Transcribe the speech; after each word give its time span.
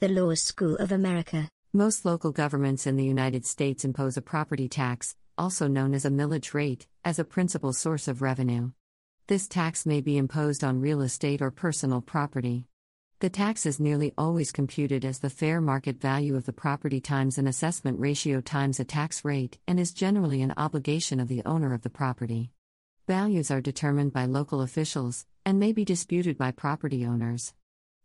The 0.00 0.08
Law 0.08 0.32
School 0.32 0.76
of 0.76 0.92
America. 0.92 1.50
Most 1.74 2.06
local 2.06 2.32
governments 2.32 2.86
in 2.86 2.96
the 2.96 3.04
United 3.04 3.44
States 3.44 3.84
impose 3.84 4.16
a 4.16 4.22
property 4.22 4.66
tax, 4.66 5.14
also 5.36 5.68
known 5.68 5.92
as 5.92 6.06
a 6.06 6.10
millage 6.10 6.54
rate, 6.54 6.86
as 7.04 7.18
a 7.18 7.24
principal 7.24 7.74
source 7.74 8.08
of 8.08 8.22
revenue. 8.22 8.70
This 9.26 9.46
tax 9.46 9.84
may 9.84 10.00
be 10.00 10.16
imposed 10.16 10.64
on 10.64 10.80
real 10.80 11.02
estate 11.02 11.42
or 11.42 11.50
personal 11.50 12.00
property. 12.00 12.64
The 13.18 13.28
tax 13.28 13.66
is 13.66 13.78
nearly 13.78 14.14
always 14.16 14.52
computed 14.52 15.04
as 15.04 15.18
the 15.18 15.28
fair 15.28 15.60
market 15.60 16.00
value 16.00 16.34
of 16.34 16.46
the 16.46 16.54
property 16.54 17.02
times 17.02 17.36
an 17.36 17.46
assessment 17.46 18.00
ratio 18.00 18.40
times 18.40 18.80
a 18.80 18.84
tax 18.84 19.22
rate 19.22 19.58
and 19.68 19.78
is 19.78 19.92
generally 19.92 20.40
an 20.40 20.54
obligation 20.56 21.20
of 21.20 21.28
the 21.28 21.42
owner 21.44 21.74
of 21.74 21.82
the 21.82 21.90
property. 21.90 22.52
Values 23.06 23.50
are 23.50 23.60
determined 23.60 24.14
by 24.14 24.24
local 24.24 24.62
officials 24.62 25.26
and 25.44 25.60
may 25.60 25.74
be 25.74 25.84
disputed 25.84 26.38
by 26.38 26.52
property 26.52 27.04
owners. 27.04 27.52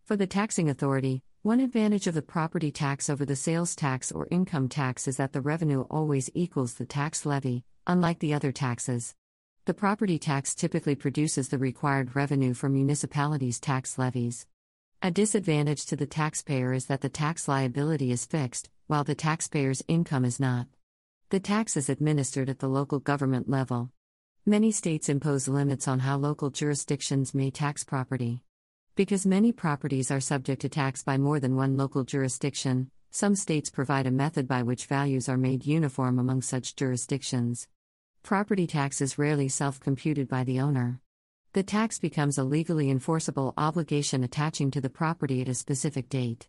For 0.04 0.18
the 0.18 0.28
taxing 0.28 0.70
authority, 0.70 1.24
one 1.46 1.60
advantage 1.60 2.08
of 2.08 2.16
the 2.16 2.24
property 2.24 2.72
tax 2.72 3.08
over 3.08 3.24
the 3.24 3.36
sales 3.36 3.76
tax 3.76 4.12
or 4.12 4.28
income 4.32 4.68
tax 4.68 5.08
is 5.08 5.18
that 5.18 5.32
the 5.32 5.42
revenue 5.42 5.82
always 5.92 6.28
equals 6.34 6.74
the 6.74 6.88
tax 6.88 7.24
levy, 7.24 7.64
unlike 7.86 8.18
the 8.18 8.34
other 8.34 8.52
taxes. 8.52 9.14
The 9.66 9.74
property 9.76 10.18
tax 10.18 10.56
typically 10.56 10.96
produces 10.96 11.50
the 11.50 11.60
required 11.60 12.16
revenue 12.16 12.56
for 12.56 12.68
municipalities' 12.68 13.60
tax 13.60 14.00
levies. 14.00 14.48
A 15.04 15.12
disadvantage 15.12 15.86
to 15.86 15.96
the 15.96 16.08
taxpayer 16.08 16.74
is 16.74 16.88
that 16.88 17.02
the 17.02 17.10
tax 17.10 17.48
liability 17.48 18.12
is 18.12 18.26
fixed, 18.26 18.72
while 18.88 19.04
the 19.04 19.14
taxpayer's 19.14 19.84
income 19.88 20.26
is 20.26 20.40
not. 20.40 20.66
The 21.30 21.40
tax 21.40 21.78
is 21.78 21.90
administered 21.90 22.50
at 22.50 22.58
the 22.58 22.68
local 22.68 22.98
government 22.98 23.48
level. 23.48 23.92
Many 24.48 24.72
states 24.72 25.10
impose 25.10 25.48
limits 25.48 25.88
on 25.88 26.00
how 26.00 26.18
local 26.18 26.50
jurisdictions 26.50 27.36
may 27.36 27.52
tax 27.52 27.84
property. 27.84 28.42
Because 28.96 29.26
many 29.26 29.52
properties 29.52 30.10
are 30.10 30.22
subject 30.22 30.62
to 30.62 30.70
tax 30.70 31.04
by 31.04 31.18
more 31.18 31.42
than 31.42 31.58
one 31.58 31.76
local 31.76 32.06
jurisdiction, 32.06 32.90
some 33.12 33.36
states 33.36 33.70
provide 33.70 34.08
a 34.08 34.12
method 34.12 34.48
by 34.48 34.64
which 34.64 34.86
values 34.86 35.28
are 35.28 35.36
made 35.36 35.66
uniform 35.66 36.18
among 36.18 36.42
such 36.42 36.78
jurisdictions. 36.78 37.68
Property 38.24 38.66
tax 38.66 39.02
is 39.02 39.18
rarely 39.18 39.50
self 39.50 39.82
computed 39.82 40.30
by 40.30 40.46
the 40.46 40.62
owner. 40.62 41.02
The 41.52 41.62
tax 41.62 42.00
becomes 42.00 42.38
a 42.38 42.46
legally 42.46 42.90
enforceable 42.90 43.54
obligation 43.58 44.24
attaching 44.24 44.72
to 44.72 44.80
the 44.80 44.90
property 44.90 45.42
at 45.42 45.50
a 45.50 45.56
specific 45.56 46.08
date. 46.08 46.48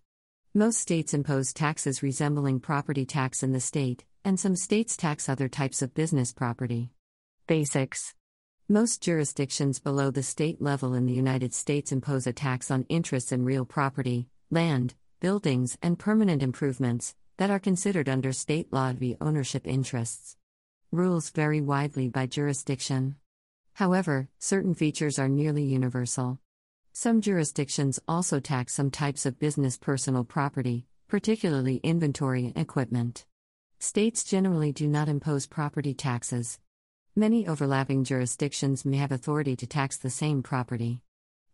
Most 0.54 0.78
states 0.78 1.14
impose 1.14 1.52
taxes 1.52 2.00
resembling 2.00 2.60
property 2.60 3.04
tax 3.04 3.42
in 3.42 3.50
the 3.50 3.60
state, 3.60 4.04
and 4.24 4.38
some 4.38 4.54
states 4.54 4.96
tax 4.96 5.28
other 5.28 5.48
types 5.48 5.82
of 5.82 5.94
business 5.94 6.32
property. 6.32 6.92
Basics 7.48 8.14
most 8.68 9.00
jurisdictions 9.00 9.78
below 9.78 10.10
the 10.10 10.24
state 10.24 10.60
level 10.60 10.92
in 10.94 11.06
the 11.06 11.12
United 11.12 11.54
States 11.54 11.92
impose 11.92 12.26
a 12.26 12.32
tax 12.32 12.68
on 12.68 12.84
interests 12.88 13.30
in 13.30 13.44
real 13.44 13.64
property, 13.64 14.26
land, 14.50 14.94
buildings, 15.20 15.78
and 15.82 16.00
permanent 16.00 16.42
improvements 16.42 17.14
that 17.36 17.48
are 17.48 17.60
considered 17.60 18.08
under 18.08 18.32
state 18.32 18.72
law 18.72 18.90
to 18.90 18.98
be 18.98 19.16
ownership 19.20 19.68
interests. 19.68 20.36
Rules 20.90 21.30
vary 21.30 21.60
widely 21.60 22.08
by 22.08 22.26
jurisdiction. 22.26 23.14
However, 23.74 24.28
certain 24.40 24.74
features 24.74 25.16
are 25.16 25.28
nearly 25.28 25.62
universal. 25.62 26.40
Some 26.92 27.20
jurisdictions 27.20 28.00
also 28.08 28.40
tax 28.40 28.74
some 28.74 28.90
types 28.90 29.26
of 29.26 29.38
business 29.38 29.76
personal 29.76 30.24
property, 30.24 30.86
particularly 31.06 31.76
inventory 31.84 32.46
and 32.46 32.56
equipment. 32.56 33.26
States 33.78 34.24
generally 34.24 34.72
do 34.72 34.88
not 34.88 35.08
impose 35.08 35.46
property 35.46 35.94
taxes. 35.94 36.58
Many 37.18 37.46
overlapping 37.48 38.04
jurisdictions 38.04 38.84
may 38.84 38.98
have 38.98 39.10
authority 39.10 39.56
to 39.56 39.66
tax 39.66 39.96
the 39.96 40.10
same 40.10 40.42
property. 40.42 41.00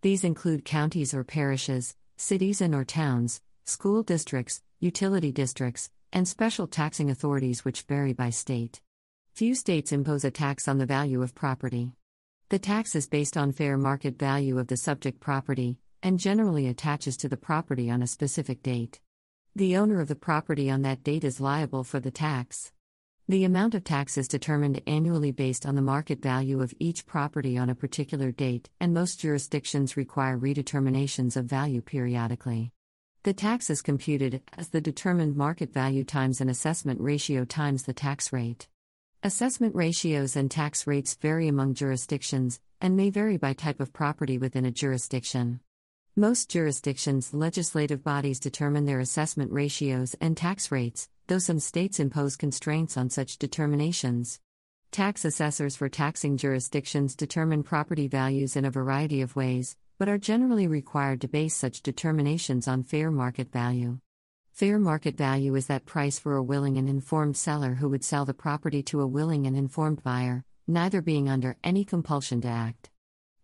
These 0.01 0.25
include 0.25 0.65
counties 0.65 1.15
or 1.15 1.23
parishes, 1.23 1.95
cities 2.17 2.61
and 2.61 2.75
or 2.75 2.85
towns, 2.85 3.41
school 3.65 4.03
districts, 4.03 4.61
utility 4.81 5.31
districts, 5.31 5.89
and 6.13 6.27
special 6.27 6.67
taxing 6.67 7.11
authorities 7.11 7.65
which 7.65 7.83
vary 7.83 8.13
by 8.13 8.31
state. 8.31 8.81
Few 9.35 9.55
states 9.55 9.93
impose 9.93 10.25
a 10.25 10.33
tax 10.33 10.67
on 10.67 10.79
the 10.79 10.85
value 10.85 11.23
of 11.23 11.33
property. 11.33 11.93
The 12.49 12.59
tax 12.59 12.97
is 12.97 13.07
based 13.07 13.37
on 13.37 13.53
fair 13.53 13.79
market 13.79 14.19
value 14.19 14.59
of 14.59 14.67
the 14.67 14.77
subject 14.77 15.21
property 15.21 15.79
and 16.03 16.19
generally 16.19 16.67
attaches 16.67 17.17
to 17.19 17.29
the 17.29 17.37
property 17.37 17.89
on 17.89 18.03
a 18.03 18.09
specific 18.09 18.65
date. 18.65 19.01
The 19.55 19.77
owner 19.77 20.01
of 20.01 20.09
the 20.09 20.17
property 20.17 20.69
on 20.69 20.83
that 20.83 21.05
date 21.05 21.23
is 21.23 21.41
liable 21.41 21.85
for 21.85 22.01
the 22.01 22.11
tax. 22.11 22.73
The 23.29 23.45
amount 23.45 23.75
of 23.75 23.85
tax 23.85 24.19
is 24.19 24.27
determined 24.27 24.83
annually 24.85 25.31
based 25.31 25.65
on 25.65 25.77
the 25.77 25.81
market 25.81 26.21
value 26.21 26.61
of 26.61 26.75
each 26.81 27.07
property 27.07 27.57
on 27.57 27.71
a 27.71 27.75
particular 27.75 28.33
date, 28.33 28.69
and 28.81 28.93
most 28.93 29.21
jurisdictions 29.21 29.97
require 29.97 30.37
redeterminations 30.37 31.37
of 31.37 31.45
value 31.45 31.81
periodically. 31.81 32.73
The 33.23 33.33
tax 33.33 33.71
is 33.71 33.81
computed 33.81 34.43
as 34.59 34.71
the 34.71 34.81
determined 34.81 35.37
market 35.37 35.73
value 35.73 36.03
times 36.03 36.41
an 36.41 36.49
assessment 36.49 37.01
ratio 37.01 37.45
times 37.45 37.85
the 37.85 37.93
tax 37.93 38.33
rate. 38.33 38.67
Assessment 39.23 39.77
ratios 39.77 40.35
and 40.35 40.51
tax 40.51 40.89
rates 40.89 41.15
vary 41.15 41.47
among 41.47 41.75
jurisdictions 41.75 42.59
and 42.81 42.97
may 42.97 43.09
vary 43.09 43.37
by 43.37 43.53
type 43.53 43.79
of 43.79 43.93
property 43.93 44.37
within 44.37 44.65
a 44.65 44.73
jurisdiction. 44.73 45.61
Most 46.17 46.51
jurisdictions' 46.51 47.33
legislative 47.33 48.03
bodies 48.03 48.41
determine 48.41 48.85
their 48.85 48.99
assessment 48.99 49.53
ratios 49.53 50.17
and 50.21 50.37
tax 50.37 50.73
rates, 50.73 51.09
though 51.27 51.39
some 51.39 51.61
states 51.61 52.01
impose 52.01 52.37
constraints 52.37 52.97
on 52.97 53.11
such 53.11 53.39
determinations. 53.39 54.41
Tax 54.91 55.25
assessors 55.25 55.77
for 55.77 55.89
taxing 55.89 56.37
jurisdictions 56.37 57.17
determine 57.17 57.63
property 57.63 58.09
values 58.09 58.57
in 58.57 58.65
a 58.65 58.71
variety 58.71 59.23
of 59.23 59.37
ways, 59.37 59.77
but 59.99 60.09
are 60.09 60.19
generally 60.19 60.67
required 60.67 61.21
to 61.21 61.29
base 61.29 61.55
such 61.55 61.83
determinations 61.83 62.69
on 62.69 62.83
fair 62.83 63.11
market 63.11 63.51
value. 63.53 63.99
Fair 64.53 64.79
market 64.79 65.17
value 65.17 65.55
is 65.55 65.67
that 65.69 65.87
price 65.87 66.19
for 66.19 66.37
a 66.37 66.43
willing 66.43 66.77
and 66.77 66.89
informed 66.89 67.37
seller 67.37 67.75
who 67.75 67.89
would 67.89 68.05
sell 68.05 68.27
the 68.27 68.35
property 68.35 68.83
to 68.83 69.01
a 69.01 69.07
willing 69.07 69.47
and 69.47 69.57
informed 69.57 70.03
buyer, 70.03 70.45
neither 70.67 71.01
being 71.01 71.29
under 71.29 71.57
any 71.65 71.85
compulsion 71.85 72.41
to 72.43 72.49
act. 72.49 72.91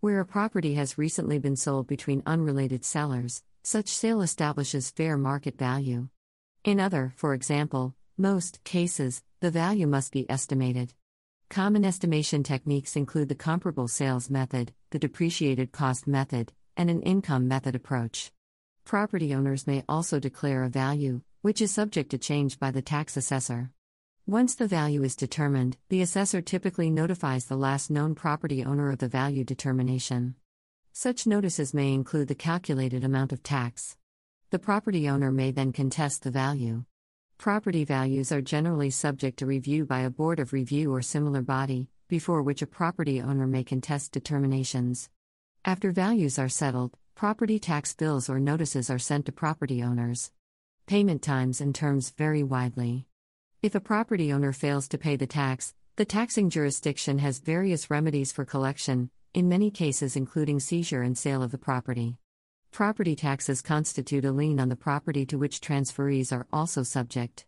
Where 0.01 0.21
a 0.21 0.27
property 0.27 0.75
has 0.75 0.99
recently 0.99 1.39
been 1.39 1.57
sold 1.57 1.87
between 1.87 2.23
unrelated 2.27 2.85
sellers, 2.85 3.43
such 3.63 3.89
sale 3.89 4.21
establishes 4.21 4.91
fair 4.91 5.17
market 5.17 5.57
value. 5.57 6.09
In 6.65 6.81
other, 6.81 7.13
for 7.17 7.35
example, 7.35 7.95
most 8.17 8.63
cases, 8.65 9.23
the 9.41 9.51
value 9.51 9.87
must 9.87 10.13
be 10.13 10.29
estimated. 10.31 10.93
Common 11.49 11.85
estimation 11.85 12.43
techniques 12.43 12.97
include 12.97 13.29
the 13.29 13.35
comparable 13.35 13.89
sales 13.89 14.29
method, 14.29 14.73
the 14.91 14.99
depreciated 14.99 15.73
cost 15.73 16.07
method, 16.07 16.53
and 16.77 16.91
an 16.91 17.01
income 17.03 17.49
method 17.49 17.75
approach. 17.75 18.33
Property 18.85 19.35
owners 19.35 19.67
may 19.67 19.85
also 19.89 20.19
declare 20.19 20.65
a 20.65 20.69
value, 20.69 21.23
which 21.43 21.63
is 21.63 21.71
subject 21.71 22.11
to 22.11 22.19
change 22.19 22.59
by 22.59 22.71
the 22.71 22.83
tax 22.83 23.17
assessor. 23.17 23.71
Once 24.27 24.55
the 24.55 24.67
value 24.67 25.03
is 25.03 25.17
determined, 25.17 25.77
the 25.89 26.03
assessor 26.03 26.43
typically 26.43 26.91
notifies 26.91 27.47
the 27.47 27.57
last 27.57 27.91
known 27.91 28.15
property 28.15 28.65
owner 28.65 28.91
of 28.91 28.99
the 28.99 29.09
value 29.09 29.45
determination. 29.45 30.35
Such 30.93 31.27
notices 31.27 31.73
may 31.73 31.95
include 31.95 32.29
the 32.29 32.35
calculated 32.35 33.05
amount 33.05 33.33
of 33.33 33.43
tax. 33.43 33.97
The 34.51 34.59
property 34.59 35.11
owner 35.11 35.31
may 35.31 35.51
then 35.51 35.73
contest 35.73 36.23
the 36.23 36.31
value. 36.31 36.85
Property 37.37 37.85
values 37.85 38.33
are 38.33 38.41
generally 38.41 38.89
subject 38.89 39.39
to 39.41 39.47
review 39.47 39.85
by 39.85 40.01
a 40.01 40.11
board 40.11 40.41
of 40.41 40.55
review 40.55 40.91
or 40.91 41.03
similar 41.03 41.43
body, 41.43 41.89
before 42.09 42.41
which 42.41 42.63
a 42.63 42.67
property 42.67 43.21
owner 43.21 43.47
may 43.47 43.63
contest 43.63 44.11
determinations. 44.11 45.11
After 45.67 45.91
values 45.91 46.39
are 46.39 46.49
settled, 46.49 46.97
property 47.15 47.59
tax 47.59 47.93
bills 47.93 48.31
or 48.31 48.41
notices 48.41 48.89
are 48.89 48.99
sent 48.99 49.27
to 49.27 49.33
property 49.33 49.83
owners. 49.83 50.33
Payment 50.87 51.21
times 51.21 51.61
and 51.61 51.75
terms 51.75 52.09
vary 52.17 52.43
widely. 52.43 53.05
If 53.61 53.75
a 53.75 53.81
property 53.81 54.33
owner 54.33 54.55
fails 54.55 54.89
to 54.89 54.97
pay 54.97 55.17
the 55.17 55.27
tax, 55.27 55.75
the 55.97 56.07
taxing 56.07 56.49
jurisdiction 56.49 57.19
has 57.19 57.39
various 57.39 57.91
remedies 57.91 58.33
for 58.33 58.47
collection, 58.47 59.11
in 59.35 59.47
many 59.51 59.71
cases, 59.71 60.17
including 60.17 60.59
seizure 60.59 61.03
and 61.03 61.19
sale 61.19 61.43
of 61.43 61.51
the 61.51 61.59
property. 61.59 62.17
Property 62.71 63.17
taxes 63.17 63.61
constitute 63.61 64.25
a 64.25 64.31
lien 64.31 64.61
on 64.61 64.69
the 64.69 64.77
property 64.77 65.27
to 65.27 65.39
which 65.39 65.61
transferees 65.61 66.33
are 66.33 66.47
also 66.53 66.83
subject. 66.83 67.45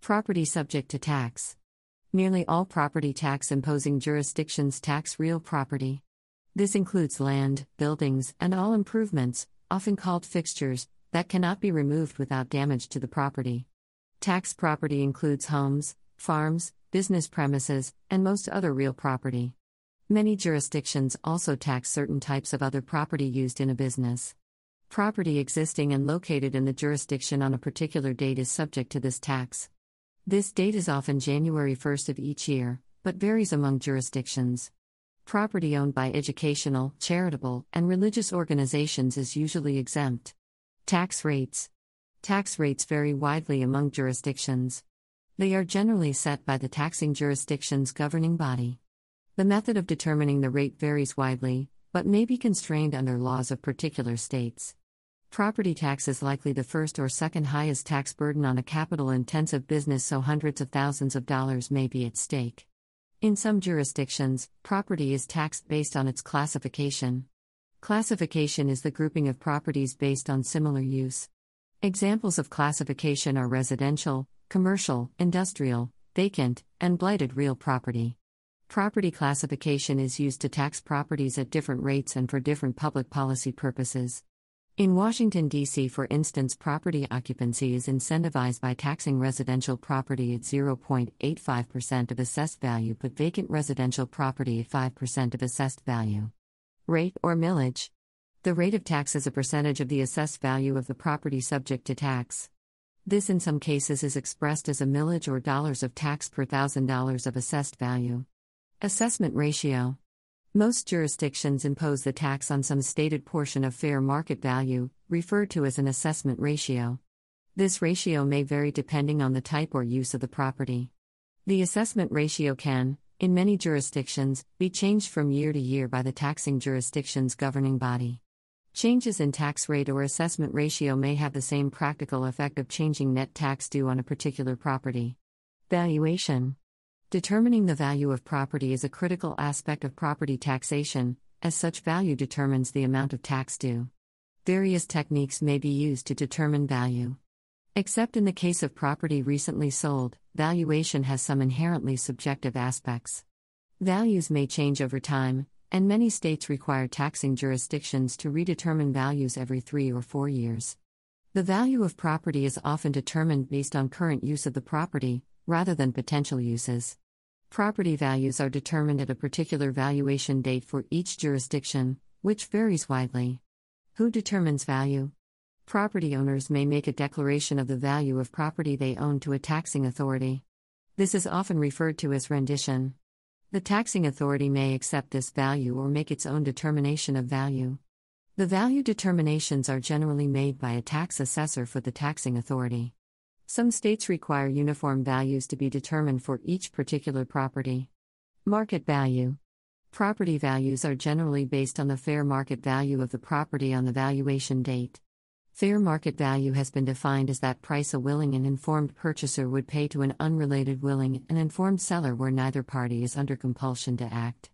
Property 0.00 0.44
subject 0.44 0.88
to 0.90 0.98
tax. 0.98 1.56
Nearly 2.12 2.46
all 2.46 2.64
property 2.64 3.12
tax 3.12 3.50
imposing 3.50 3.98
jurisdictions 3.98 4.80
tax 4.80 5.18
real 5.18 5.40
property. 5.40 6.02
This 6.54 6.74
includes 6.74 7.18
land, 7.18 7.66
buildings, 7.76 8.34
and 8.40 8.54
all 8.54 8.72
improvements, 8.72 9.46
often 9.70 9.96
called 9.96 10.24
fixtures, 10.24 10.88
that 11.12 11.28
cannot 11.28 11.60
be 11.60 11.72
removed 11.72 12.18
without 12.18 12.48
damage 12.48 12.88
to 12.90 13.00
the 13.00 13.08
property. 13.08 13.66
Tax 14.20 14.54
property 14.54 15.02
includes 15.02 15.46
homes, 15.46 15.96
farms, 16.16 16.72
business 16.90 17.26
premises, 17.28 17.94
and 18.10 18.22
most 18.22 18.48
other 18.48 18.72
real 18.72 18.92
property. 18.92 19.54
Many 20.08 20.36
jurisdictions 20.36 21.16
also 21.24 21.56
tax 21.56 21.90
certain 21.90 22.20
types 22.20 22.52
of 22.52 22.62
other 22.62 22.80
property 22.80 23.26
used 23.26 23.60
in 23.60 23.70
a 23.70 23.74
business. 23.74 24.34
Property 24.88 25.38
existing 25.38 25.92
and 25.92 26.06
located 26.06 26.54
in 26.54 26.64
the 26.64 26.72
jurisdiction 26.72 27.42
on 27.42 27.52
a 27.52 27.58
particular 27.58 28.14
date 28.14 28.38
is 28.38 28.50
subject 28.50 28.90
to 28.92 29.00
this 29.00 29.20
tax. 29.20 29.68
This 30.26 30.50
date 30.50 30.74
is 30.74 30.88
often 30.88 31.20
January 31.20 31.76
1st 31.76 32.08
of 32.08 32.18
each 32.18 32.48
year, 32.48 32.80
but 33.02 33.16
varies 33.16 33.52
among 33.52 33.80
jurisdictions. 33.80 34.70
Property 35.26 35.76
owned 35.76 35.94
by 35.94 36.10
educational, 36.10 36.94
charitable, 36.98 37.66
and 37.72 37.86
religious 37.86 38.32
organizations 38.32 39.18
is 39.18 39.36
usually 39.36 39.76
exempt. 39.76 40.34
Tax 40.86 41.22
rates 41.22 41.68
Tax 42.22 42.58
rates 42.58 42.86
vary 42.86 43.12
widely 43.12 43.60
among 43.60 43.90
jurisdictions. 43.90 44.82
They 45.36 45.54
are 45.54 45.64
generally 45.64 46.14
set 46.14 46.46
by 46.46 46.56
the 46.56 46.68
taxing 46.68 47.12
jurisdiction's 47.12 47.92
governing 47.92 48.38
body. 48.38 48.80
The 49.36 49.44
method 49.44 49.76
of 49.76 49.86
determining 49.86 50.40
the 50.40 50.50
rate 50.50 50.80
varies 50.80 51.16
widely, 51.16 51.68
but 51.92 52.06
may 52.06 52.24
be 52.24 52.36
constrained 52.36 52.94
under 52.94 53.18
laws 53.18 53.50
of 53.50 53.62
particular 53.62 54.16
states. 54.16 54.74
Property 55.30 55.74
tax 55.74 56.08
is 56.08 56.22
likely 56.22 56.52
the 56.52 56.64
first 56.64 56.98
or 56.98 57.08
second 57.08 57.48
highest 57.48 57.86
tax 57.86 58.12
burden 58.12 58.44
on 58.44 58.58
a 58.58 58.62
capital 58.62 59.10
intensive 59.10 59.66
business, 59.66 60.04
so 60.04 60.20
hundreds 60.20 60.60
of 60.60 60.70
thousands 60.70 61.16
of 61.16 61.26
dollars 61.26 61.70
may 61.70 61.86
be 61.86 62.06
at 62.06 62.16
stake. 62.16 62.66
In 63.20 63.36
some 63.36 63.60
jurisdictions, 63.60 64.48
property 64.62 65.12
is 65.12 65.26
taxed 65.26 65.68
based 65.68 65.96
on 65.96 66.08
its 66.08 66.22
classification. 66.22 67.24
Classification 67.80 68.68
is 68.68 68.82
the 68.82 68.90
grouping 68.90 69.28
of 69.28 69.40
properties 69.40 69.96
based 69.96 70.28
on 70.28 70.42
similar 70.44 70.80
use. 70.80 71.28
Examples 71.82 72.38
of 72.38 72.50
classification 72.50 73.38
are 73.38 73.48
residential, 73.48 74.26
commercial, 74.48 75.10
industrial, 75.18 75.90
vacant, 76.14 76.64
and 76.80 76.98
blighted 76.98 77.36
real 77.36 77.54
property. 77.54 78.17
Property 78.68 79.10
classification 79.10 79.98
is 79.98 80.20
used 80.20 80.42
to 80.42 80.48
tax 80.50 80.78
properties 80.78 81.38
at 81.38 81.48
different 81.48 81.82
rates 81.82 82.16
and 82.16 82.30
for 82.30 82.38
different 82.38 82.76
public 82.76 83.08
policy 83.08 83.50
purposes. 83.50 84.22
In 84.76 84.94
Washington, 84.94 85.48
D.C., 85.48 85.88
for 85.88 86.06
instance, 86.10 86.54
property 86.54 87.06
occupancy 87.10 87.74
is 87.74 87.86
incentivized 87.86 88.60
by 88.60 88.74
taxing 88.74 89.18
residential 89.18 89.78
property 89.78 90.34
at 90.34 90.42
0.85% 90.42 92.10
of 92.10 92.20
assessed 92.20 92.60
value 92.60 92.94
but 93.00 93.16
vacant 93.16 93.48
residential 93.48 94.04
property 94.04 94.60
at 94.60 94.68
5% 94.68 95.34
of 95.34 95.42
assessed 95.42 95.82
value. 95.86 96.28
Rate 96.86 97.16
or 97.22 97.34
millage. 97.34 97.88
The 98.42 98.52
rate 98.52 98.74
of 98.74 98.84
tax 98.84 99.16
is 99.16 99.26
a 99.26 99.32
percentage 99.32 99.80
of 99.80 99.88
the 99.88 100.02
assessed 100.02 100.42
value 100.42 100.76
of 100.76 100.88
the 100.88 100.94
property 100.94 101.40
subject 101.40 101.86
to 101.86 101.94
tax. 101.94 102.50
This, 103.06 103.30
in 103.30 103.40
some 103.40 103.60
cases, 103.60 104.04
is 104.04 104.14
expressed 104.14 104.68
as 104.68 104.82
a 104.82 104.86
millage 104.86 105.26
or 105.26 105.40
dollars 105.40 105.82
of 105.82 105.94
tax 105.94 106.28
per 106.28 106.44
thousand 106.44 106.84
dollars 106.84 107.26
of 107.26 107.34
assessed 107.34 107.76
value. 107.76 108.26
Assessment 108.80 109.34
ratio. 109.34 109.98
Most 110.54 110.86
jurisdictions 110.86 111.64
impose 111.64 112.04
the 112.04 112.12
tax 112.12 112.48
on 112.48 112.62
some 112.62 112.80
stated 112.80 113.26
portion 113.26 113.64
of 113.64 113.74
fair 113.74 114.00
market 114.00 114.40
value, 114.40 114.90
referred 115.08 115.50
to 115.50 115.64
as 115.64 115.80
an 115.80 115.88
assessment 115.88 116.38
ratio. 116.38 117.00
This 117.56 117.82
ratio 117.82 118.24
may 118.24 118.44
vary 118.44 118.70
depending 118.70 119.20
on 119.20 119.32
the 119.32 119.40
type 119.40 119.74
or 119.74 119.82
use 119.82 120.14
of 120.14 120.20
the 120.20 120.28
property. 120.28 120.92
The 121.44 121.60
assessment 121.60 122.12
ratio 122.12 122.54
can, 122.54 122.98
in 123.18 123.34
many 123.34 123.56
jurisdictions, 123.56 124.44
be 124.60 124.70
changed 124.70 125.10
from 125.10 125.32
year 125.32 125.52
to 125.52 125.58
year 125.58 125.88
by 125.88 126.02
the 126.02 126.12
taxing 126.12 126.60
jurisdiction's 126.60 127.34
governing 127.34 127.78
body. 127.78 128.20
Changes 128.74 129.18
in 129.18 129.32
tax 129.32 129.68
rate 129.68 129.88
or 129.88 130.02
assessment 130.02 130.54
ratio 130.54 130.94
may 130.94 131.16
have 131.16 131.32
the 131.32 131.42
same 131.42 131.72
practical 131.72 132.24
effect 132.24 132.60
of 132.60 132.68
changing 132.68 133.12
net 133.12 133.34
tax 133.34 133.68
due 133.68 133.88
on 133.88 133.98
a 133.98 134.04
particular 134.04 134.54
property. 134.54 135.16
Valuation 135.68 136.54
Determining 137.10 137.64
the 137.64 137.74
value 137.74 138.12
of 138.12 138.22
property 138.22 138.74
is 138.74 138.84
a 138.84 138.88
critical 138.90 139.34
aspect 139.38 139.82
of 139.82 139.96
property 139.96 140.36
taxation, 140.36 141.16
as 141.40 141.54
such 141.54 141.80
value 141.80 142.14
determines 142.14 142.72
the 142.72 142.82
amount 142.82 143.14
of 143.14 143.22
tax 143.22 143.56
due. 143.56 143.88
Various 144.44 144.86
techniques 144.86 145.40
may 145.40 145.56
be 145.56 145.70
used 145.70 146.06
to 146.08 146.14
determine 146.14 146.66
value. 146.66 147.16
Except 147.74 148.18
in 148.18 148.26
the 148.26 148.32
case 148.32 148.62
of 148.62 148.74
property 148.74 149.22
recently 149.22 149.70
sold, 149.70 150.18
valuation 150.34 151.04
has 151.04 151.22
some 151.22 151.40
inherently 151.40 151.96
subjective 151.96 152.58
aspects. 152.58 153.24
Values 153.80 154.28
may 154.28 154.46
change 154.46 154.82
over 154.82 155.00
time, 155.00 155.46
and 155.72 155.88
many 155.88 156.10
states 156.10 156.50
require 156.50 156.86
taxing 156.86 157.36
jurisdictions 157.36 158.18
to 158.18 158.30
redetermine 158.30 158.92
values 158.92 159.38
every 159.38 159.60
three 159.60 159.90
or 159.90 160.02
four 160.02 160.28
years. 160.28 160.76
The 161.32 161.42
value 161.42 161.84
of 161.84 161.96
property 161.96 162.44
is 162.44 162.60
often 162.62 162.92
determined 162.92 163.48
based 163.48 163.74
on 163.74 163.88
current 163.88 164.24
use 164.24 164.44
of 164.44 164.52
the 164.52 164.60
property, 164.60 165.22
rather 165.48 165.74
than 165.74 165.92
potential 165.92 166.38
uses. 166.38 166.98
Property 167.48 167.96
values 167.96 168.38
are 168.38 168.50
determined 168.50 169.00
at 169.00 169.08
a 169.08 169.14
particular 169.14 169.72
valuation 169.72 170.42
date 170.42 170.62
for 170.62 170.84
each 170.90 171.16
jurisdiction, 171.16 171.98
which 172.20 172.44
varies 172.44 172.88
widely. 172.90 173.40
Who 173.94 174.10
determines 174.10 174.64
value? 174.64 175.10
Property 175.64 176.14
owners 176.14 176.50
may 176.50 176.66
make 176.66 176.86
a 176.86 176.92
declaration 176.92 177.58
of 177.58 177.66
the 177.66 177.78
value 177.78 178.20
of 178.20 178.30
property 178.30 178.76
they 178.76 178.96
own 178.96 179.20
to 179.20 179.32
a 179.32 179.38
taxing 179.38 179.86
authority. 179.86 180.44
This 180.98 181.14
is 181.14 181.26
often 181.26 181.58
referred 181.58 181.96
to 181.98 182.12
as 182.12 182.28
rendition. 182.28 182.94
The 183.50 183.60
taxing 183.60 184.06
authority 184.06 184.50
may 184.50 184.74
accept 184.74 185.10
this 185.10 185.30
value 185.30 185.78
or 185.78 185.88
make 185.88 186.10
its 186.10 186.26
own 186.26 186.44
determination 186.44 187.16
of 187.16 187.24
value. 187.24 187.78
The 188.36 188.46
value 188.46 188.82
determinations 188.82 189.70
are 189.70 189.80
generally 189.80 190.26
made 190.26 190.58
by 190.58 190.72
a 190.72 190.82
tax 190.82 191.20
assessor 191.20 191.64
for 191.64 191.80
the 191.80 191.90
taxing 191.90 192.36
authority. 192.36 192.92
Some 193.50 193.70
states 193.70 194.10
require 194.10 194.46
uniform 194.46 195.02
values 195.02 195.46
to 195.46 195.56
be 195.56 195.70
determined 195.70 196.22
for 196.22 196.38
each 196.44 196.70
particular 196.70 197.24
property. 197.24 197.88
Market 198.44 198.84
value. 198.84 199.38
Property 199.90 200.36
values 200.36 200.84
are 200.84 200.94
generally 200.94 201.46
based 201.46 201.80
on 201.80 201.88
the 201.88 201.96
fair 201.96 202.24
market 202.24 202.62
value 202.62 203.00
of 203.00 203.10
the 203.10 203.18
property 203.18 203.72
on 203.72 203.86
the 203.86 203.90
valuation 203.90 204.62
date. 204.62 205.00
Fair 205.54 205.78
market 205.78 206.18
value 206.18 206.52
has 206.52 206.70
been 206.70 206.84
defined 206.84 207.30
as 207.30 207.40
that 207.40 207.62
price 207.62 207.94
a 207.94 207.98
willing 207.98 208.34
and 208.34 208.44
informed 208.44 208.94
purchaser 208.94 209.48
would 209.48 209.66
pay 209.66 209.88
to 209.88 210.02
an 210.02 210.14
unrelated 210.20 210.82
willing 210.82 211.24
and 211.30 211.38
informed 211.38 211.80
seller 211.80 212.14
where 212.14 212.30
neither 212.30 212.62
party 212.62 213.02
is 213.02 213.16
under 213.16 213.34
compulsion 213.34 213.96
to 213.96 214.12
act. 214.12 214.50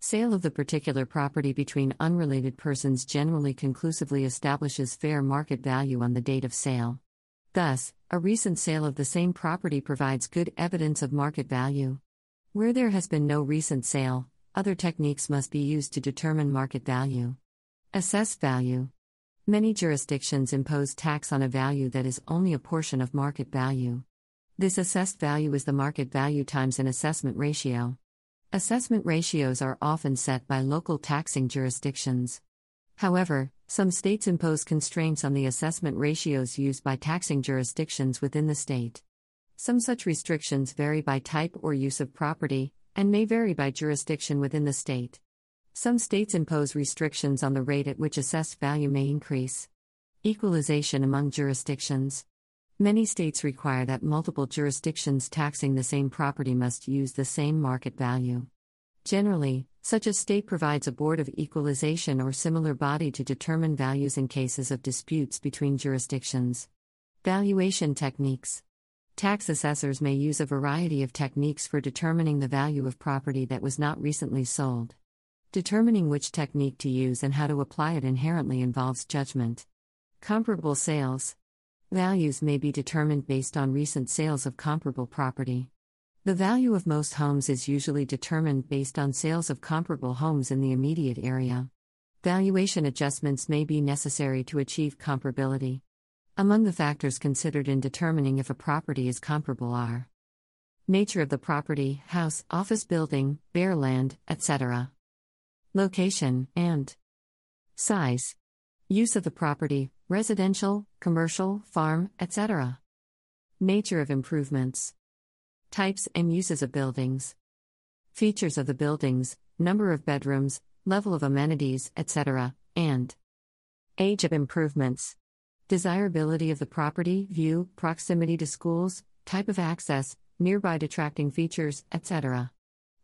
Sale 0.00 0.34
of 0.34 0.42
the 0.42 0.50
particular 0.50 1.06
property 1.06 1.52
between 1.52 1.94
unrelated 2.00 2.58
persons 2.58 3.04
generally 3.04 3.54
conclusively 3.54 4.24
establishes 4.24 4.96
fair 4.96 5.22
market 5.22 5.60
value 5.60 6.02
on 6.02 6.14
the 6.14 6.20
date 6.20 6.44
of 6.44 6.52
sale. 6.52 6.98
Thus, 7.54 7.92
a 8.14 8.18
recent 8.18 8.58
sale 8.58 8.84
of 8.84 8.96
the 8.96 9.06
same 9.06 9.32
property 9.32 9.80
provides 9.80 10.26
good 10.26 10.52
evidence 10.58 11.00
of 11.00 11.14
market 11.14 11.48
value. 11.48 11.98
Where 12.52 12.74
there 12.74 12.90
has 12.90 13.08
been 13.08 13.26
no 13.26 13.40
recent 13.40 13.86
sale, 13.86 14.26
other 14.54 14.74
techniques 14.74 15.30
must 15.30 15.50
be 15.50 15.60
used 15.60 15.94
to 15.94 16.00
determine 16.02 16.52
market 16.52 16.84
value. 16.84 17.36
Assessed 17.94 18.38
value. 18.38 18.90
Many 19.46 19.72
jurisdictions 19.72 20.52
impose 20.52 20.94
tax 20.94 21.32
on 21.32 21.40
a 21.40 21.48
value 21.48 21.88
that 21.88 22.04
is 22.04 22.20
only 22.28 22.52
a 22.52 22.58
portion 22.58 23.00
of 23.00 23.14
market 23.14 23.50
value. 23.50 24.02
This 24.58 24.76
assessed 24.76 25.18
value 25.18 25.54
is 25.54 25.64
the 25.64 25.72
market 25.72 26.12
value 26.12 26.44
times 26.44 26.78
an 26.78 26.86
assessment 26.86 27.38
ratio. 27.38 27.96
Assessment 28.52 29.06
ratios 29.06 29.62
are 29.62 29.78
often 29.80 30.16
set 30.16 30.46
by 30.46 30.60
local 30.60 30.98
taxing 30.98 31.48
jurisdictions. 31.48 32.42
However, 32.96 33.50
some 33.66 33.90
states 33.90 34.26
impose 34.26 34.64
constraints 34.64 35.24
on 35.24 35.32
the 35.32 35.46
assessment 35.46 35.96
ratios 35.96 36.58
used 36.58 36.84
by 36.84 36.96
taxing 36.96 37.42
jurisdictions 37.42 38.20
within 38.20 38.46
the 38.46 38.54
state. 38.54 39.02
Some 39.56 39.80
such 39.80 40.06
restrictions 40.06 40.72
vary 40.72 41.00
by 41.00 41.18
type 41.18 41.56
or 41.62 41.72
use 41.72 42.00
of 42.00 42.12
property, 42.12 42.72
and 42.94 43.10
may 43.10 43.24
vary 43.24 43.54
by 43.54 43.70
jurisdiction 43.70 44.40
within 44.40 44.64
the 44.64 44.72
state. 44.72 45.20
Some 45.72 45.98
states 45.98 46.34
impose 46.34 46.74
restrictions 46.74 47.42
on 47.42 47.54
the 47.54 47.62
rate 47.62 47.88
at 47.88 47.98
which 47.98 48.18
assessed 48.18 48.60
value 48.60 48.90
may 48.90 49.08
increase. 49.08 49.68
Equalization 50.22 51.02
among 51.02 51.30
jurisdictions. 51.30 52.26
Many 52.78 53.06
states 53.06 53.42
require 53.42 53.86
that 53.86 54.02
multiple 54.02 54.46
jurisdictions 54.46 55.28
taxing 55.28 55.74
the 55.74 55.82
same 55.82 56.10
property 56.10 56.54
must 56.54 56.88
use 56.88 57.12
the 57.12 57.24
same 57.24 57.60
market 57.60 57.96
value. 57.96 58.46
Generally, 59.04 59.66
such 59.84 60.06
a 60.06 60.12
state 60.12 60.46
provides 60.46 60.86
a 60.86 60.92
board 60.92 61.18
of 61.18 61.28
equalization 61.36 62.20
or 62.20 62.32
similar 62.32 62.72
body 62.72 63.10
to 63.10 63.24
determine 63.24 63.74
values 63.74 64.16
in 64.16 64.28
cases 64.28 64.70
of 64.70 64.80
disputes 64.80 65.40
between 65.40 65.76
jurisdictions. 65.76 66.68
Valuation 67.24 67.92
techniques. 67.92 68.62
Tax 69.16 69.48
assessors 69.48 70.00
may 70.00 70.14
use 70.14 70.40
a 70.40 70.46
variety 70.46 71.02
of 71.02 71.12
techniques 71.12 71.66
for 71.66 71.80
determining 71.80 72.38
the 72.38 72.46
value 72.46 72.86
of 72.86 73.00
property 73.00 73.44
that 73.46 73.60
was 73.60 73.76
not 73.76 74.00
recently 74.00 74.44
sold. 74.44 74.94
Determining 75.50 76.08
which 76.08 76.30
technique 76.30 76.78
to 76.78 76.88
use 76.88 77.24
and 77.24 77.34
how 77.34 77.48
to 77.48 77.60
apply 77.60 77.94
it 77.94 78.04
inherently 78.04 78.60
involves 78.60 79.04
judgment. 79.04 79.66
Comparable 80.20 80.76
sales. 80.76 81.34
Values 81.90 82.40
may 82.40 82.56
be 82.56 82.70
determined 82.70 83.26
based 83.26 83.56
on 83.56 83.72
recent 83.72 84.08
sales 84.08 84.46
of 84.46 84.56
comparable 84.56 85.08
property. 85.08 85.71
The 86.24 86.34
value 86.36 86.76
of 86.76 86.86
most 86.86 87.14
homes 87.14 87.48
is 87.48 87.66
usually 87.66 88.04
determined 88.04 88.68
based 88.68 88.96
on 88.96 89.12
sales 89.12 89.50
of 89.50 89.60
comparable 89.60 90.14
homes 90.14 90.52
in 90.52 90.60
the 90.60 90.70
immediate 90.70 91.18
area. 91.20 91.68
Valuation 92.22 92.86
adjustments 92.86 93.48
may 93.48 93.64
be 93.64 93.80
necessary 93.80 94.44
to 94.44 94.60
achieve 94.60 94.98
comparability. 94.98 95.80
Among 96.36 96.62
the 96.62 96.72
factors 96.72 97.18
considered 97.18 97.66
in 97.66 97.80
determining 97.80 98.38
if 98.38 98.50
a 98.50 98.54
property 98.54 99.08
is 99.08 99.18
comparable 99.18 99.74
are 99.74 100.08
nature 100.86 101.22
of 101.22 101.28
the 101.28 101.38
property, 101.38 102.04
house, 102.06 102.44
office 102.52 102.84
building, 102.84 103.40
bare 103.52 103.74
land, 103.74 104.16
etc., 104.28 104.92
location, 105.74 106.46
and 106.54 106.94
size, 107.74 108.36
use 108.88 109.16
of 109.16 109.24
the 109.24 109.32
property, 109.32 109.90
residential, 110.08 110.86
commercial, 111.00 111.64
farm, 111.66 112.10
etc., 112.20 112.78
nature 113.58 114.00
of 114.00 114.08
improvements, 114.08 114.94
types 115.72 116.06
and 116.14 116.32
uses 116.32 116.62
of 116.62 116.70
buildings, 116.70 117.34
features 118.12 118.58
of 118.58 118.66
the 118.66 118.74
buildings, 118.74 119.38
number 119.58 119.90
of 119.90 120.04
bedrooms, 120.04 120.60
level 120.84 121.14
of 121.14 121.22
amenities, 121.22 121.90
etc., 121.96 122.54
and 122.76 123.16
age 123.98 124.22
of 124.22 124.32
improvements. 124.34 125.16
Desirability 125.68 126.50
of 126.50 126.58
the 126.58 126.66
property, 126.66 127.26
view, 127.30 127.70
proximity 127.74 128.36
to 128.36 128.46
schools, 128.46 129.02
type 129.24 129.48
of 129.48 129.58
access, 129.58 130.14
nearby 130.38 130.76
detracting 130.76 131.30
features, 131.30 131.84
etc. 131.90 132.52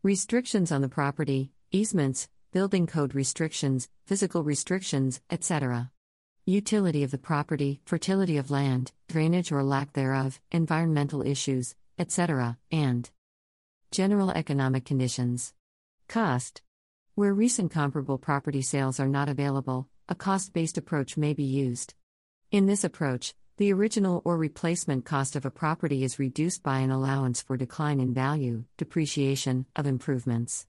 Restrictions 0.02 0.70
on 0.70 0.82
the 0.82 0.88
property, 0.90 1.52
easements, 1.70 2.28
building 2.52 2.86
code 2.86 3.14
restrictions, 3.14 3.88
physical 4.04 4.44
restrictions, 4.44 5.22
etc. 5.30 5.90
Utility 6.44 7.02
of 7.02 7.12
the 7.12 7.18
property, 7.18 7.80
fertility 7.86 8.36
of 8.36 8.50
land, 8.50 8.92
drainage 9.08 9.52
or 9.52 9.62
lack 9.62 9.94
thereof, 9.94 10.38
environmental 10.50 11.22
issues, 11.22 11.74
etc., 11.98 12.58
and 12.70 13.10
general 13.90 14.30
economic 14.30 14.84
conditions. 14.84 15.54
Cost. 16.08 16.62
Where 17.14 17.34
recent 17.34 17.72
comparable 17.72 18.18
property 18.18 18.62
sales 18.62 19.00
are 19.00 19.08
not 19.08 19.28
available, 19.28 19.88
a 20.08 20.14
cost 20.14 20.52
based 20.52 20.78
approach 20.78 21.16
may 21.16 21.34
be 21.34 21.44
used. 21.44 21.94
In 22.50 22.66
this 22.66 22.84
approach, 22.84 23.34
the 23.58 23.72
original 23.72 24.22
or 24.24 24.38
replacement 24.38 25.04
cost 25.04 25.34
of 25.34 25.44
a 25.44 25.50
property 25.50 26.04
is 26.04 26.20
reduced 26.20 26.62
by 26.62 26.78
an 26.78 26.92
allowance 26.92 27.42
for 27.42 27.56
decline 27.56 27.98
in 27.98 28.14
value, 28.14 28.64
depreciation, 28.76 29.66
of 29.74 29.86
improvements. 29.86 30.66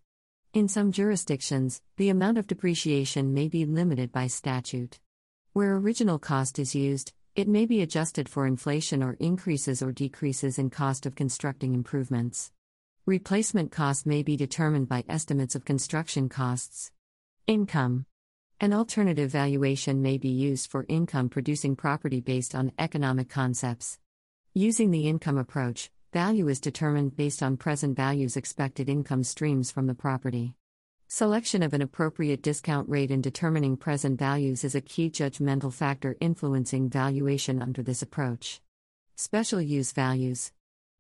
In 0.53 0.67
some 0.67 0.91
jurisdictions, 0.91 1.83
the 1.97 2.09
amount 2.09 2.39
of 2.39 2.47
depreciation 2.47 3.33
may 3.33 3.47
be 3.47 3.65
limited 3.65 4.11
by 4.11 4.25
statute. 4.25 4.99
Where 5.53 5.75
original 5.75 6.17
cost 6.17 6.57
is 6.57 6.73
used, 6.73 7.13
it 7.39 7.47
may 7.47 7.65
be 7.65 7.81
adjusted 7.81 8.27
for 8.27 8.45
inflation 8.45 9.01
or 9.01 9.15
increases 9.17 9.81
or 9.81 9.93
decreases 9.93 10.59
in 10.59 10.69
cost 10.69 11.05
of 11.05 11.15
constructing 11.15 11.73
improvements. 11.73 12.51
Replacement 13.05 13.71
cost 13.71 14.05
may 14.05 14.23
be 14.23 14.35
determined 14.35 14.89
by 14.89 15.05
estimates 15.07 15.55
of 15.55 15.63
construction 15.63 16.27
costs. 16.27 16.91
Income 17.47 18.05
an 18.61 18.73
alternative 18.73 19.31
valuation 19.31 20.01
may 20.01 20.17
be 20.17 20.27
used 20.27 20.69
for 20.69 20.85
income 20.89 21.29
producing 21.29 21.77
property 21.77 22.19
based 22.19 22.53
on 22.53 22.73
economic 22.77 23.29
concepts. 23.29 23.99
Using 24.53 24.91
the 24.91 25.07
income 25.07 25.37
approach, 25.37 25.89
value 26.11 26.49
is 26.49 26.59
determined 26.59 27.15
based 27.15 27.41
on 27.41 27.55
present 27.55 27.95
values 27.95 28.35
expected 28.35 28.89
income 28.89 29.23
streams 29.23 29.71
from 29.71 29.87
the 29.87 29.95
property. 29.95 30.55
Selection 31.11 31.63
of 31.63 31.73
an 31.73 31.81
appropriate 31.81 32.43
discount 32.43 32.87
rate 32.87 33.09
in 33.09 33.19
determining 33.19 33.75
present 33.75 34.19
values 34.19 34.63
is 34.63 34.75
a 34.75 34.79
key 34.79 35.09
judgmental 35.09 35.73
factor 35.73 36.15
influencing 36.19 36.87
valuation 36.87 37.63
under 37.63 37.81
this 37.81 38.03
approach. 38.03 38.61
Special 39.15 39.59
use 39.59 39.91
values. 39.91 40.51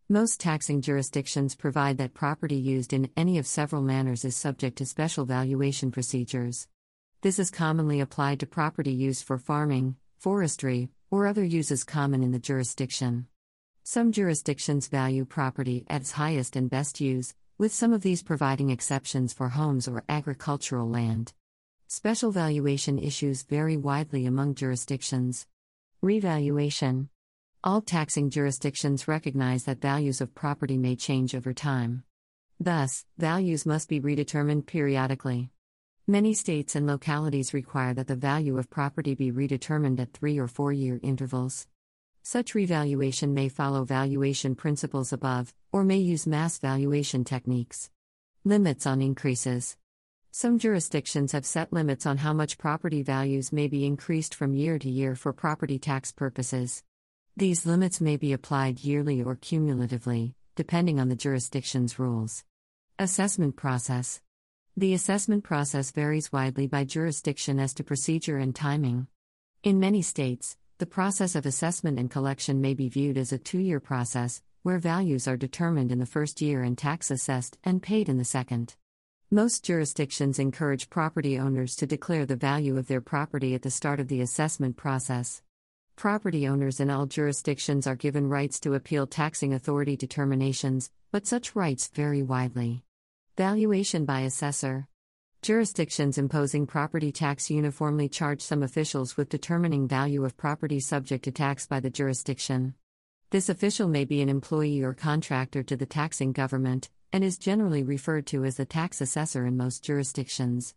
Most 0.09 0.39
taxing 0.39 0.81
jurisdictions 0.81 1.53
provide 1.53 1.99
that 1.99 2.15
property 2.15 2.55
used 2.55 2.91
in 2.91 3.11
any 3.15 3.37
of 3.37 3.45
several 3.45 3.83
manners 3.83 4.25
is 4.25 4.35
subject 4.35 4.79
to 4.79 4.85
special 4.87 5.25
valuation 5.25 5.91
procedures. 5.91 6.67
This 7.21 7.37
is 7.37 7.51
commonly 7.51 7.99
applied 7.99 8.39
to 8.39 8.47
property 8.47 8.93
used 8.93 9.23
for 9.23 9.37
farming, 9.37 9.95
forestry, 10.17 10.89
or 11.11 11.27
other 11.27 11.43
uses 11.43 11.83
common 11.83 12.23
in 12.23 12.31
the 12.31 12.39
jurisdiction. 12.39 13.27
Some 13.83 14.11
jurisdictions 14.11 14.87
value 14.87 15.23
property 15.23 15.85
at 15.87 16.01
its 16.01 16.13
highest 16.13 16.55
and 16.55 16.67
best 16.67 16.99
use, 16.99 17.35
with 17.59 17.73
some 17.73 17.91
of 17.91 18.01
these 18.01 18.23
providing 18.23 18.69
exceptions 18.69 19.33
for 19.33 19.49
homes 19.49 19.85
or 19.85 20.01
agricultural 20.07 20.89
land. 20.89 21.33
Special 21.87 22.31
valuation 22.31 22.97
issues 22.97 23.43
vary 23.43 23.75
widely 23.75 24.25
among 24.25 24.55
jurisdictions. 24.55 25.45
Revaluation 26.01 27.09
All 27.61 27.81
taxing 27.81 28.29
jurisdictions 28.29 29.09
recognize 29.09 29.65
that 29.65 29.81
values 29.81 30.21
of 30.21 30.33
property 30.33 30.77
may 30.77 30.95
change 30.95 31.35
over 31.35 31.53
time. 31.53 32.03
Thus, 32.61 33.05
values 33.17 33.65
must 33.65 33.89
be 33.89 33.99
redetermined 33.99 34.65
periodically. 34.65 35.49
Many 36.07 36.33
states 36.33 36.77
and 36.77 36.87
localities 36.87 37.53
require 37.53 37.93
that 37.93 38.07
the 38.07 38.15
value 38.15 38.57
of 38.57 38.69
property 38.69 39.15
be 39.15 39.33
redetermined 39.33 39.99
at 39.99 40.13
three 40.13 40.39
or 40.39 40.47
four 40.47 40.71
year 40.71 40.97
intervals. 41.03 41.67
Such 42.31 42.53
revaluation 42.53 43.33
may 43.33 43.49
follow 43.49 43.85
valuation 43.85 44.53
principles 44.53 45.11
above, 45.11 45.51
or 45.71 45.83
may 45.83 45.97
use 45.97 46.27
mass 46.27 46.59
valuation 46.59 47.23
techniques. 47.23 47.89
Limits 48.43 48.85
on 48.85 49.01
increases. 49.01 49.77
Some 50.29 50.59
jurisdictions 50.59 51.31
have 51.31 51.43
set 51.43 51.73
limits 51.73 52.05
on 52.05 52.17
how 52.17 52.33
much 52.33 52.59
property 52.59 53.01
values 53.01 53.51
may 53.51 53.67
be 53.67 53.83
increased 53.83 54.35
from 54.35 54.53
year 54.53 54.77
to 54.77 54.87
year 54.87 55.15
for 55.15 55.33
property 55.33 55.79
tax 55.79 56.11
purposes. 56.11 56.83
These 57.35 57.65
limits 57.65 57.99
may 57.99 58.15
be 58.15 58.31
applied 58.31 58.81
yearly 58.81 59.23
or 59.23 59.35
cumulatively, 59.35 60.35
depending 60.55 60.99
on 60.99 61.09
the 61.09 61.15
jurisdiction's 61.15 61.97
rules. 61.97 62.45
Assessment 62.99 63.55
process. 63.55 64.21
The 64.77 64.93
assessment 64.93 65.43
process 65.43 65.89
varies 65.89 66.31
widely 66.31 66.67
by 66.67 66.83
jurisdiction 66.83 67.59
as 67.59 67.73
to 67.73 67.83
procedure 67.83 68.37
and 68.37 68.53
timing. 68.55 69.07
In 69.63 69.79
many 69.79 70.03
states, 70.03 70.58
the 70.79 70.85
process 70.85 71.35
of 71.35 71.45
assessment 71.45 71.99
and 71.99 72.09
collection 72.09 72.61
may 72.61 72.73
be 72.73 72.87
viewed 72.87 73.17
as 73.17 73.33
a 73.33 73.37
two 73.37 73.59
year 73.59 73.81
process, 73.81 74.41
where 74.63 74.79
values 74.79 75.27
are 75.27 75.35
determined 75.35 75.91
in 75.91 75.99
the 75.99 76.05
first 76.05 76.41
year 76.41 76.63
and 76.63 76.77
tax 76.77 77.11
assessed 77.11 77.57
and 77.65 77.83
paid 77.83 78.07
in 78.07 78.17
the 78.17 78.23
second. 78.23 78.75
Most 79.29 79.65
jurisdictions 79.65 80.39
encourage 80.39 80.89
property 80.89 81.37
owners 81.37 81.75
to 81.75 81.85
declare 81.85 82.25
the 82.25 82.37
value 82.37 82.77
of 82.77 82.87
their 82.87 83.01
property 83.01 83.53
at 83.53 83.61
the 83.61 83.69
start 83.69 83.99
of 83.99 84.07
the 84.07 84.21
assessment 84.21 84.77
process. 84.77 85.41
Property 85.97 86.47
owners 86.47 86.79
in 86.79 86.89
all 86.89 87.05
jurisdictions 87.07 87.85
are 87.85 87.97
given 87.97 88.29
rights 88.29 88.57
to 88.61 88.73
appeal 88.73 89.05
taxing 89.05 89.53
authority 89.53 89.97
determinations, 89.97 90.91
but 91.11 91.27
such 91.27 91.57
rights 91.57 91.89
vary 91.89 92.23
widely. 92.23 92.83
Valuation 93.35 94.05
by 94.05 94.21
assessor. 94.21 94.87
Jurisdictions 95.41 96.17
imposing 96.17 96.67
property 96.67 97.13
tax 97.13 97.49
uniformly 97.49 98.09
charge 98.09 98.41
some 98.41 98.61
officials 98.61 99.15
with 99.15 99.29
determining 99.29 99.87
value 99.87 100.25
of 100.25 100.35
property 100.35 100.81
subject 100.81 101.23
to 101.23 101.31
tax 101.31 101.65
by 101.65 101.79
the 101.79 101.89
jurisdiction. 101.89 102.73
This 103.29 103.47
official 103.47 103.87
may 103.87 104.03
be 104.03 104.21
an 104.21 104.27
employee 104.27 104.81
or 104.81 104.93
contractor 104.93 105.63
to 105.63 105.77
the 105.77 105.85
taxing 105.85 106.33
government, 106.33 106.89
and 107.13 107.23
is 107.23 107.37
generally 107.37 107.83
referred 107.83 108.27
to 108.27 108.43
as 108.43 108.57
the 108.57 108.65
tax 108.65 108.99
assessor 108.99 109.45
in 109.45 109.55
most 109.55 109.81
jurisdictions. 109.81 110.75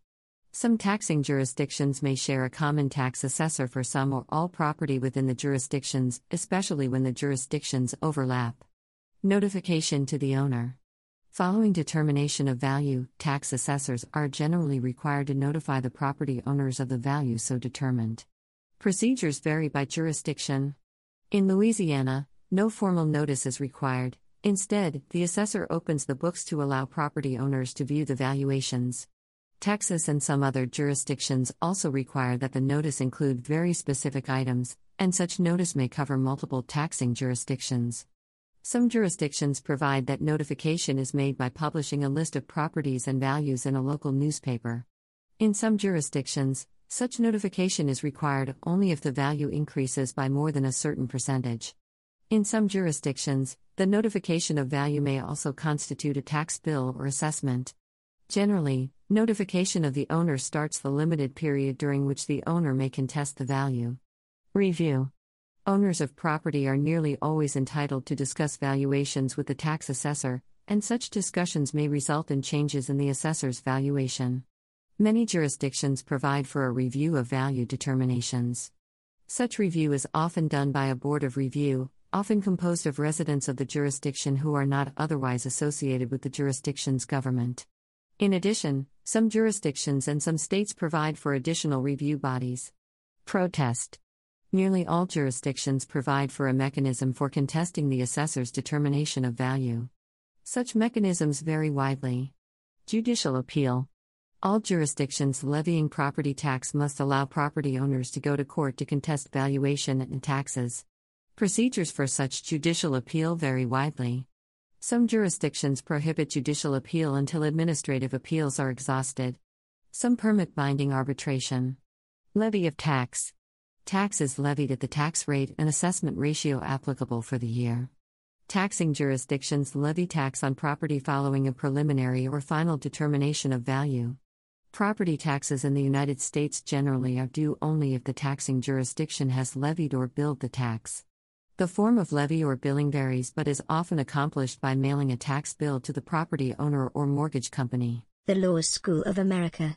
Some 0.53 0.79
taxing 0.79 1.25
jurisdictions 1.25 2.01
may 2.01 2.15
share 2.15 2.45
a 2.45 2.51
common 2.51 2.89
tax 2.89 3.25
assessor 3.25 3.67
for 3.67 3.83
some 3.83 4.13
or 4.13 4.25
all 4.29 4.49
property 4.49 4.97
within 4.97 5.27
the 5.27 5.35
jurisdictions, 5.35 6.21
especially 6.31 6.87
when 6.87 7.03
the 7.03 7.11
jurisdictions 7.11 7.97
overlap. 8.01 8.63
Notification 9.25 10.07
to 10.07 10.19
the 10.19 10.37
owner. 10.37 10.77
Following 11.33 11.73
determination 11.73 12.47
of 12.47 12.59
value, 12.59 13.07
tax 13.19 13.55
assessors 13.55 14.05
are 14.13 14.29
generally 14.29 14.79
required 14.79 15.29
to 15.29 15.35
notify 15.35 15.81
the 15.81 15.89
property 15.89 16.43
owners 16.47 16.79
of 16.79 16.91
the 16.91 16.99
value 16.99 17.39
so 17.39 17.57
determined. 17.57 18.27
Procedures 18.79 19.39
vary 19.39 19.69
by 19.69 19.87
jurisdiction. 19.87 20.75
In 21.31 21.49
Louisiana, 21.49 22.29
no 22.51 22.69
formal 22.69 23.07
notice 23.07 23.47
is 23.47 23.61
required. 23.61 24.19
Instead, 24.43 25.01
the 25.09 25.23
assessor 25.23 25.67
opens 25.71 26.05
the 26.05 26.15
books 26.15 26.45
to 26.45 26.63
allow 26.63 26.85
property 26.85 27.39
owners 27.39 27.73
to 27.73 27.85
view 27.87 28.05
the 28.05 28.15
valuations. 28.15 29.09
Texas 29.59 30.09
and 30.09 30.23
some 30.23 30.43
other 30.43 30.67
jurisdictions 30.67 31.51
also 31.63 31.91
require 31.91 32.37
that 32.37 32.53
the 32.53 32.61
notice 32.61 33.01
include 33.01 33.41
very 33.41 33.73
specific 33.73 34.29
items, 34.29 34.77
and 34.99 35.15
such 35.15 35.41
notice 35.41 35.75
may 35.75 35.89
cover 35.89 36.19
multiple 36.19 36.63
taxing 36.63 37.15
jurisdictions. 37.15 38.05
Some 38.65 38.89
jurisdictions 38.89 39.61
provide 39.61 40.07
that 40.07 40.21
notification 40.21 40.97
is 40.97 41.13
made 41.13 41.37
by 41.37 41.49
publishing 41.49 42.05
a 42.05 42.09
list 42.09 42.37
of 42.37 42.47
properties 42.47 43.09
and 43.09 43.19
values 43.19 43.67
in 43.67 43.75
a 43.75 43.83
local 43.83 44.13
newspaper. 44.13 44.87
In 45.41 45.53
some 45.53 45.77
jurisdictions, 45.77 46.69
such 46.89 47.19
notification 47.19 47.89
is 47.89 48.05
required 48.05 48.55
only 48.63 48.93
if 48.93 49.01
the 49.01 49.11
value 49.11 49.49
increases 49.49 50.13
by 50.13 50.29
more 50.29 50.53
than 50.53 50.65
a 50.65 50.71
certain 50.71 51.09
percentage. 51.09 51.75
In 52.31 52.45
some 52.45 52.69
jurisdictions, 52.69 53.57
the 53.75 53.85
notification 53.85 54.59
of 54.59 54.69
value 54.69 55.01
may 55.01 55.19
also 55.19 55.53
constitute 55.53 56.17
a 56.17 56.23
tax 56.23 56.61
bill 56.61 56.95
or 56.97 57.07
assessment. 57.07 57.75
Generally, 58.29 58.93
notification 59.11 59.85
of 59.85 59.95
the 59.95 60.07
owner 60.09 60.39
starts 60.39 60.79
the 60.79 60.91
limited 60.91 61.35
period 61.35 61.79
during 61.79 62.07
which 62.07 62.29
the 62.29 62.45
owner 62.47 62.75
may 62.75 62.91
contest 62.91 63.39
the 63.39 63.45
value. 63.45 63.97
Review 64.55 65.11
Owners 65.65 66.01
of 66.01 66.17
property 66.17 66.67
are 66.67 66.77
nearly 66.77 67.17
always 67.23 67.55
entitled 67.55 68.05
to 68.07 68.17
discuss 68.17 68.57
valuations 68.57 69.37
with 69.37 69.47
the 69.47 69.55
tax 69.55 69.89
assessor, 69.89 70.43
and 70.67 70.83
such 70.83 71.09
discussions 71.09 71.73
may 71.73 71.87
result 71.87 72.33
in 72.33 72.43
changes 72.43 72.91
in 72.91 72.99
the 72.99 73.09
assessor's 73.09 73.61
valuation. 73.61 74.43
Many 74.99 75.25
jurisdictions 75.25 76.03
provide 76.03 76.49
for 76.49 76.67
a 76.67 76.73
review 76.73 77.17
of 77.17 77.29
value 77.29 77.65
determinations. 77.65 78.73
Such 79.29 79.61
review 79.61 79.93
is 79.93 80.09
often 80.13 80.49
done 80.49 80.73
by 80.73 80.87
a 80.87 80.97
board 80.97 81.23
of 81.23 81.37
review, 81.37 81.91
often 82.13 82.43
composed 82.43 82.85
of 82.85 82.99
residents 82.99 83.47
of 83.47 83.57
the 83.57 83.65
jurisdiction 83.65 84.39
who 84.39 84.55
are 84.55 84.67
not 84.67 84.93
otherwise 84.97 85.47
associated 85.47 86.11
with 86.11 86.23
the 86.23 86.29
jurisdiction's 86.29 87.05
government. 87.05 87.67
In 88.19 88.33
addition, 88.33 88.89
some 89.05 89.31
jurisdictions 89.31 90.09
and 90.09 90.21
some 90.21 90.39
states 90.39 90.73
provide 90.73 91.19
for 91.19 91.35
additional 91.35 91.83
review 91.83 92.19
bodies. 92.19 92.73
Protest. 93.27 94.01
Nearly 94.55 94.87
all 94.87 95.07
jurisdictions 95.07 95.87
provide 95.87 96.31
for 96.31 96.47
a 96.47 96.53
mechanism 96.53 97.15
for 97.15 97.31
contesting 97.31 97.89
the 97.89 98.03
assessor's 98.03 98.51
determination 98.51 99.25
of 99.25 99.33
value. 99.33 99.89
Such 100.45 100.75
mechanisms 100.75 101.41
vary 101.41 101.71
widely. 101.71 102.35
Judicial 102.87 103.37
appeal. 103.37 103.89
All 104.43 104.61
jurisdictions 104.61 105.43
levying 105.43 105.89
property 105.89 106.35
tax 106.35 106.75
must 106.75 107.01
allow 107.01 107.25
property 107.25 107.79
owners 107.79 108.11
to 108.11 108.21
go 108.21 108.37
to 108.37 108.45
court 108.45 108.77
to 108.77 108.85
contest 108.85 109.33
valuation 109.33 110.03
and 110.03 110.23
taxes. 110.23 110.85
Procedures 111.35 111.91
for 111.91 112.07
such 112.07 112.43
judicial 112.43 112.95
appeal 112.95 113.37
vary 113.37 113.65
widely. 113.65 114.27
Some 114.81 115.07
jurisdictions 115.07 115.81
prohibit 115.81 116.29
judicial 116.29 116.75
appeal 116.75 117.15
until 117.15 117.43
administrative 117.43 118.13
appeals 118.13 118.59
are 118.59 118.69
exhausted. 118.69 119.39
Some 119.93 120.19
permit 120.19 120.55
binding 120.55 120.93
arbitration. 120.93 121.79
Levy 122.35 122.67
of 122.67 122.77
tax. 122.77 123.33
Tax 123.85 124.21
is 124.21 124.39
levied 124.39 124.71
at 124.71 124.81
the 124.81 124.87
tax 124.87 125.27
rate 125.29 125.55
and 125.59 125.69
assessment 125.69 126.17
ratio 126.17 126.63
applicable 126.63 127.21
for 127.23 127.37
the 127.39 127.47
year. 127.47 127.91
Taxing 128.49 128.95
jurisdictions 128.95 129.75
levy 129.75 130.07
tax 130.07 130.43
on 130.43 130.55
property 130.55 130.99
following 130.99 131.47
a 131.47 131.53
preliminary 131.53 132.27
or 132.27 132.41
final 132.41 132.77
determination 132.77 133.53
of 133.53 133.63
value. 133.63 134.17
Property 134.71 135.17
taxes 135.17 135.65
in 135.65 135.75
the 135.75 135.83
United 135.83 136.21
States 136.21 136.63
generally 136.63 137.19
are 137.19 137.27
due 137.27 137.59
only 137.61 137.95
if 137.95 138.05
the 138.05 138.13
taxing 138.13 138.61
jurisdiction 138.61 139.31
has 139.31 139.57
levied 139.57 139.95
or 139.95 140.07
billed 140.07 140.41
the 140.41 140.49
tax. 140.49 141.05
The 141.59 141.69
form 141.69 141.99
of 141.99 142.13
levy 142.13 142.43
or 142.43 142.57
billing 142.57 142.91
varies 142.91 143.31
but 143.31 143.47
is 143.47 143.63
often 143.69 143.99
accomplished 143.99 144.61
by 144.61 144.75
mailing 144.75 145.13
a 145.13 145.17
tax 145.17 145.53
bill 145.53 145.81
to 145.81 145.93
the 145.93 146.01
property 146.01 146.55
owner 146.59 146.89
or 146.89 147.07
mortgage 147.07 147.51
company. 147.51 148.07
The 148.27 148.35
Law 148.35 148.61
School 148.61 149.03
of 149.03 149.19
America. 149.19 149.77